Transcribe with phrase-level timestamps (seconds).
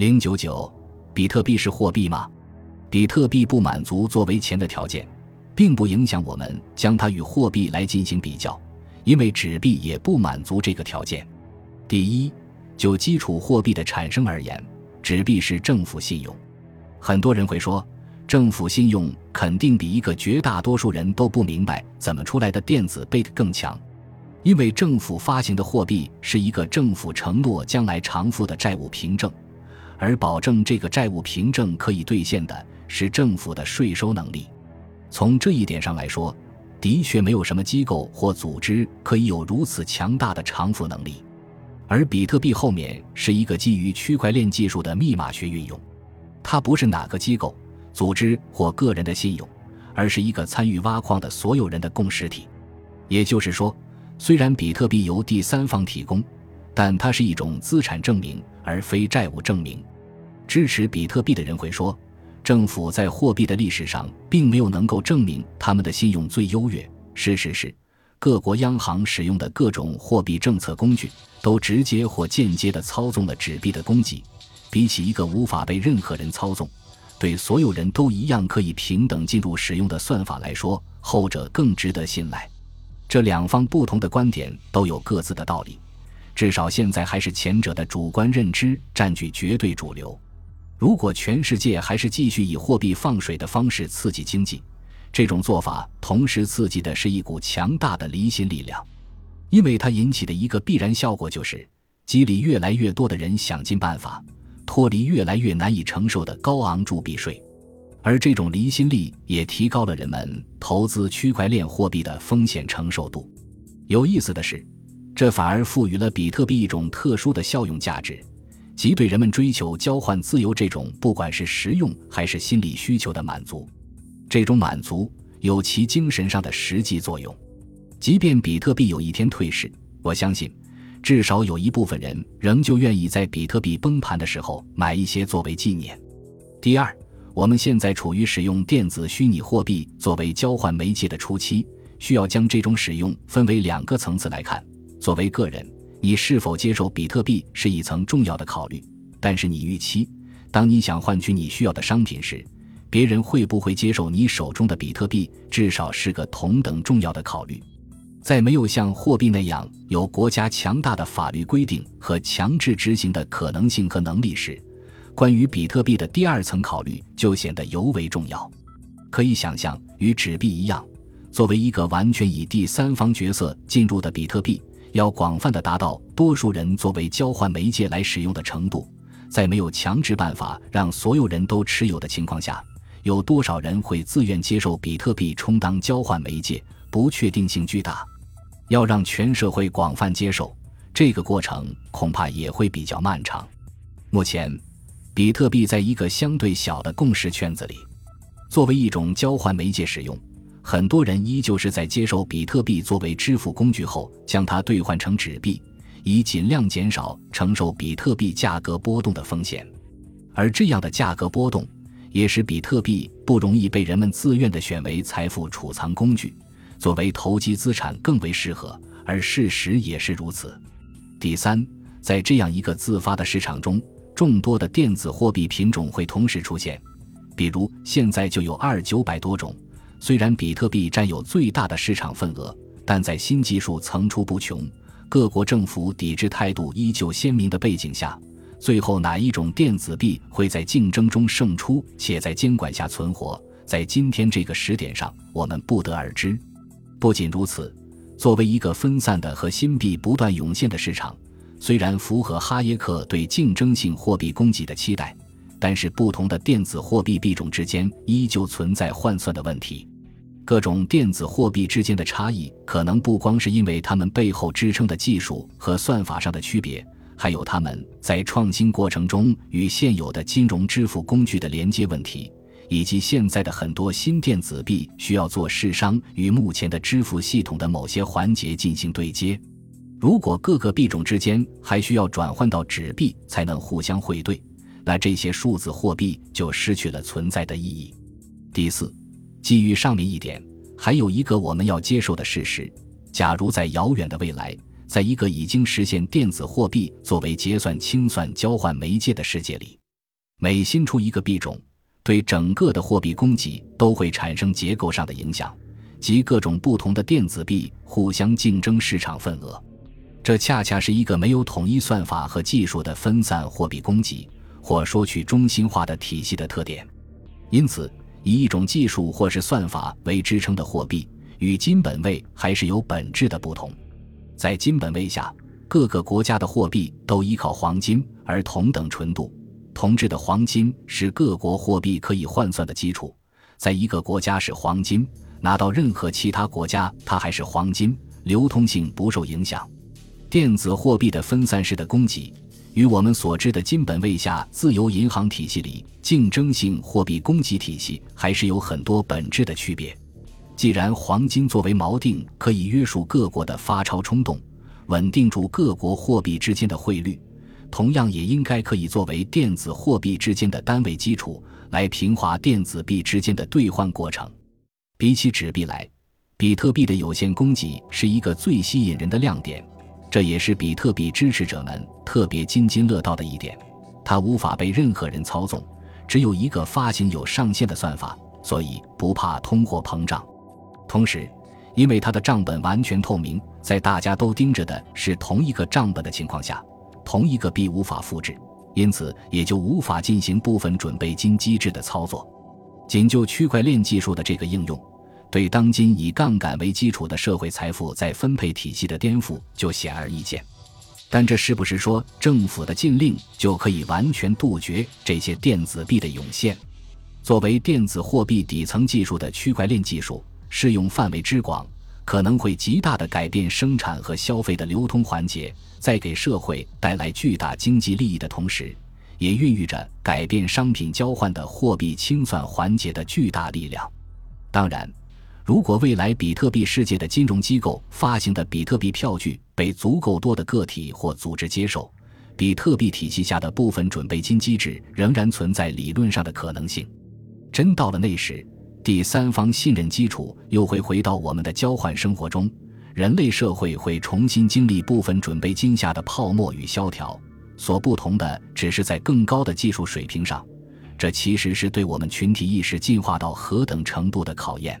[0.00, 0.72] 零九九，
[1.12, 2.26] 比特币是货币吗？
[2.88, 5.06] 比特币不满足作为钱的条件，
[5.54, 8.58] 并不影响我们将它与货币来进行比较，
[9.04, 11.28] 因为纸币也不满足这个条件。
[11.86, 12.32] 第一，
[12.78, 14.64] 就基础货币的产生而言，
[15.02, 16.34] 纸币是政府信用。
[16.98, 17.86] 很多人会说，
[18.26, 23.78] 政府信用肯定比一个绝大多数人都不明白怎么出来的电子币更强，
[24.44, 29.30] 因为政府发行的货币是一个政府承诺将来偿付的债务凭证。
[30.00, 34.46] 而保证这个债务凭证可以兑现的是政府的税收能力。
[35.10, 36.34] 从这一点上来说，
[36.80, 41.22] 的确没有什么机构或组织可以有如此强大的偿付能力。
[41.86, 45.78] 而比特币后面是一个基于区块链技术的密码学运用，
[46.42, 47.54] 它不是哪个机构、
[47.92, 49.46] 组织或个人的信用，
[49.94, 52.48] 而是一个参与挖矿的所有人的共识体。
[53.06, 53.76] 也就是说，
[54.16, 56.24] 虽然比特币由第三方提供，
[56.74, 59.82] 但它是一种资产证明，而非债务证明。
[60.46, 61.96] 支持比特币的人会说，
[62.42, 66.88] 政府在货币的历史上并没有能够证明他们的信用最优越。
[67.14, 67.74] 事实是，
[68.18, 71.10] 各国央行使用的各种货币政策工具
[71.42, 74.22] 都直接或间接地操纵了纸币的供给。
[74.70, 76.68] 比起一个无法被任何人操纵、
[77.18, 82.48] 对所有人都一样可以平等进入使用的算法来说，后者更值得信赖。
[83.08, 85.78] 这两方不同的观点都有各自的道理，
[86.34, 90.18] 至少现在还是前者的主观认知占据绝对主流。
[90.78, 94.62] 如果全世界还是继续以货币放水的方式刺激经济，
[95.12, 98.82] 这种做法同时刺激的是一股强大的离心力量，
[99.50, 101.68] 因为它引起的一个必然效果就是
[102.06, 104.24] 激励越来越多的人想尽办法
[104.64, 107.42] 脱离越来越难以承受的高昂铸币税，
[108.02, 113.30] 而这种离心力也提高了人们投资区块链货币的风险承受度。
[113.88, 114.64] 有意思的是，
[115.14, 118.22] 这反而赋予了比特币一种特殊的效用价值。
[118.76, 123.68] 即对人们追求交换自由这种不管是实用还是心理需求的满足，
[124.26, 127.36] 这种满足有其精神上的实际作用。
[127.98, 129.70] 即便比特币有一天退市，
[130.00, 130.50] 我相信，
[131.02, 136.00] 至少有一部分人仍旧愿意在比特币崩盘的时候买一些作为纪念。
[136.62, 136.96] 第二，
[137.34, 141.66] 我们现在处于使用电子虚拟货币作为交换媒介的初期，
[141.98, 144.64] 需要将这种使用分为两个层次来看。
[145.00, 145.66] 作为个人。
[146.02, 148.82] 你是否接受比特币是一层重要的考虑，
[149.20, 150.08] 但是你预期，
[150.50, 152.42] 当你想换取你需要的商品时，
[152.88, 157.62] 别人会不会接受你手中的比特币，至少是个同等重要的考虑。
[158.22, 164.58] 在没有像货币那样有国家强大的法律规定和强制执行的可能性和能力时，
[165.14, 168.50] 关于比特币的第二层考虑就显得尤为重要。
[169.10, 170.82] 可以想象，与纸币一样，
[171.30, 174.62] 作为一个完全以第三方角色进入的比特币。
[174.92, 178.88] 要广泛的达到多数人作为交换媒介来使用的程度，
[179.30, 182.62] 在没有强制办法让所有人都持有的情况下，
[183.02, 186.62] 有多少人会自愿接受比特币充当交换媒介？
[186.90, 188.04] 不确定性巨大。
[188.68, 190.56] 要让全社会广泛接受，
[190.92, 193.46] 这个过程恐怕也会比较漫长。
[194.10, 194.52] 目前，
[195.14, 197.76] 比特币在一个相对小的共识圈子里，
[198.48, 200.18] 作为一种交换媒介使用。
[200.62, 205.60] 很多人依旧是在接受比特币作为支付工具后，将它兑换成纸币，
[206.04, 209.66] 以尽量减少承受比特币价格波动的风险。
[210.34, 211.66] 而这样的价格波动，
[212.12, 216.34] 也使比特币不容易被人们自愿地选为财富储藏工具，
[216.78, 218.78] 作为投机资产更为适合。
[219.06, 220.56] 而事实也是如此。
[221.18, 221.66] 第三，
[222.00, 223.82] 在这样一个自发的市场中，
[224.14, 226.80] 众多的电子货币品种会同时出现，
[227.34, 229.56] 比如现在就有二九百多种。
[230.00, 232.56] 虽然比特币占有最大的市场份额，
[232.86, 234.66] 但在新技术层出不穷、
[235.08, 238.18] 各国政府抵制态度依旧鲜明的背景下，
[238.58, 246.36] 最后哪一种电子币会在竞争中胜出，且在监管下存活，在今天这个时点上，我们不得而知。
[246.98, 247.74] 不仅如此，
[248.16, 251.14] 作为一个分散的和新币不断涌现的市场，
[251.58, 255.14] 虽然符合哈耶克对竞争性货币供给的期待，
[255.58, 259.86] 但是不同的电子货币币种之间依旧存在换算的问题。
[260.44, 266.84] 各种电子货币之间的差异，可能不光是因为它们背后支撑的技术和算法上的区别，
[267.16, 272.32] 还有它们在创新过程中与现有的金融支付工具的连接问题，
[272.68, 279.38] 以及现在的很多新电子币需要做市商与目前的支付系统的某些环节进行对接。
[280.00, 284.42] 如果各个币种之间还需要转换到纸币才能互相汇兑，
[284.82, 287.94] 那这些数字货币就失去了存在的意义。
[288.52, 288.92] 第四。
[289.42, 290.42] 基于上面一点，
[290.76, 292.72] 还有一个我们要接受的事实：
[293.12, 294.56] 假如在遥远的未来，
[294.86, 299.78] 在一个已经实现电子货币作为结算清算交换媒介的世界里，
[300.38, 301.58] 每新出一个币种，
[302.02, 305.54] 对整个的货币供给都会产生结构上的影响，
[306.00, 309.62] 即各种不同的电子币互相竞争市场份额。
[310.22, 314.28] 这恰恰是一个没有统一算法和技术的分散货币供给，
[314.60, 316.86] 或说去中心化的体系的特点。
[317.50, 317.90] 因此，
[318.22, 321.08] 以一种技术或是算法为支撑的货币，
[321.38, 323.72] 与金本位还是有本质的不同。
[324.36, 325.34] 在金本位下，
[325.68, 329.32] 各个国家的货币都依靠黄金而同等纯度，
[329.74, 333.14] 铜制的黄金是各国货币可以换算的基础。
[333.56, 335.06] 在一个国家是黄金，
[335.40, 339.68] 拿到任何其他国家，它还是黄金，流通性不受影响。
[340.30, 342.32] 电子货币的分散式的供给，
[342.74, 349.96] 与我们所知的金本位下自由银行体系里竞争性货币供给体系还是有很多本质的区别。
[350.56, 354.38] 既然黄金作为锚定可以约束各国的发钞冲动，
[354.86, 357.18] 稳定住各国货币之间的汇率，
[357.70, 364.30] 同样也应该可以作为电子货币之间的单位基础，来平滑电子币之间的兑换过程。
[364.98, 365.88] 比起纸币来，
[366.36, 369.64] 比特币的有限供给是一个最吸引人的亮点。
[370.10, 373.56] 这也是比特币支持者们特别津津乐道的一点，
[374.04, 375.62] 它无法被任何人操纵，
[376.08, 380.20] 只有一个发行有上限的算法，所以不怕通货膨胀。
[380.88, 381.30] 同时，
[381.76, 386.60] 因为它的账本完全透明，在大家都盯着的是同一个账本的情况下，
[387.04, 388.36] 同一个币无法复制，
[388.74, 392.28] 因此也就无法进行部分准备金机制的操作。
[392.88, 394.89] 仅就区块链技术的这个应用。
[395.30, 400.44] 对当今以杠杆为基础的社会财富再分配体系的颠覆就显而易见，
[401.08, 406.56] 但这是不是说政府的禁令就可以完全杜绝这些电子币的涌现？
[407.22, 411.64] 作为电子货币底层技术的区块链技术，适用范围之广，
[412.04, 418.74] 可能会极大的改变生产和消费的流通环节，在给社会带来巨大经济利益的同时，
[419.18, 423.88] 也孕育着改变商品交换的货币清算环节的巨大力量。
[424.50, 424.90] 当然。
[425.44, 431.92] 如果未来比特币世界的金融机构发行的比特币票据被足够多的个体或组织接受，
[432.36, 436.88] 比特币体系下的部分准备金机制仍然存在理论上的可能性。
[437.50, 438.46] 真到了那时，
[438.84, 442.48] 第三方信任基础又会回到我们的交换生活中，
[442.94, 447.18] 人类社会会重新经历部分准备金下的泡沫与萧条。
[447.56, 450.46] 所不同的只是在更高的技术水平上，
[450.96, 454.80] 这其实是对我们群体意识进化到何等程度的考验。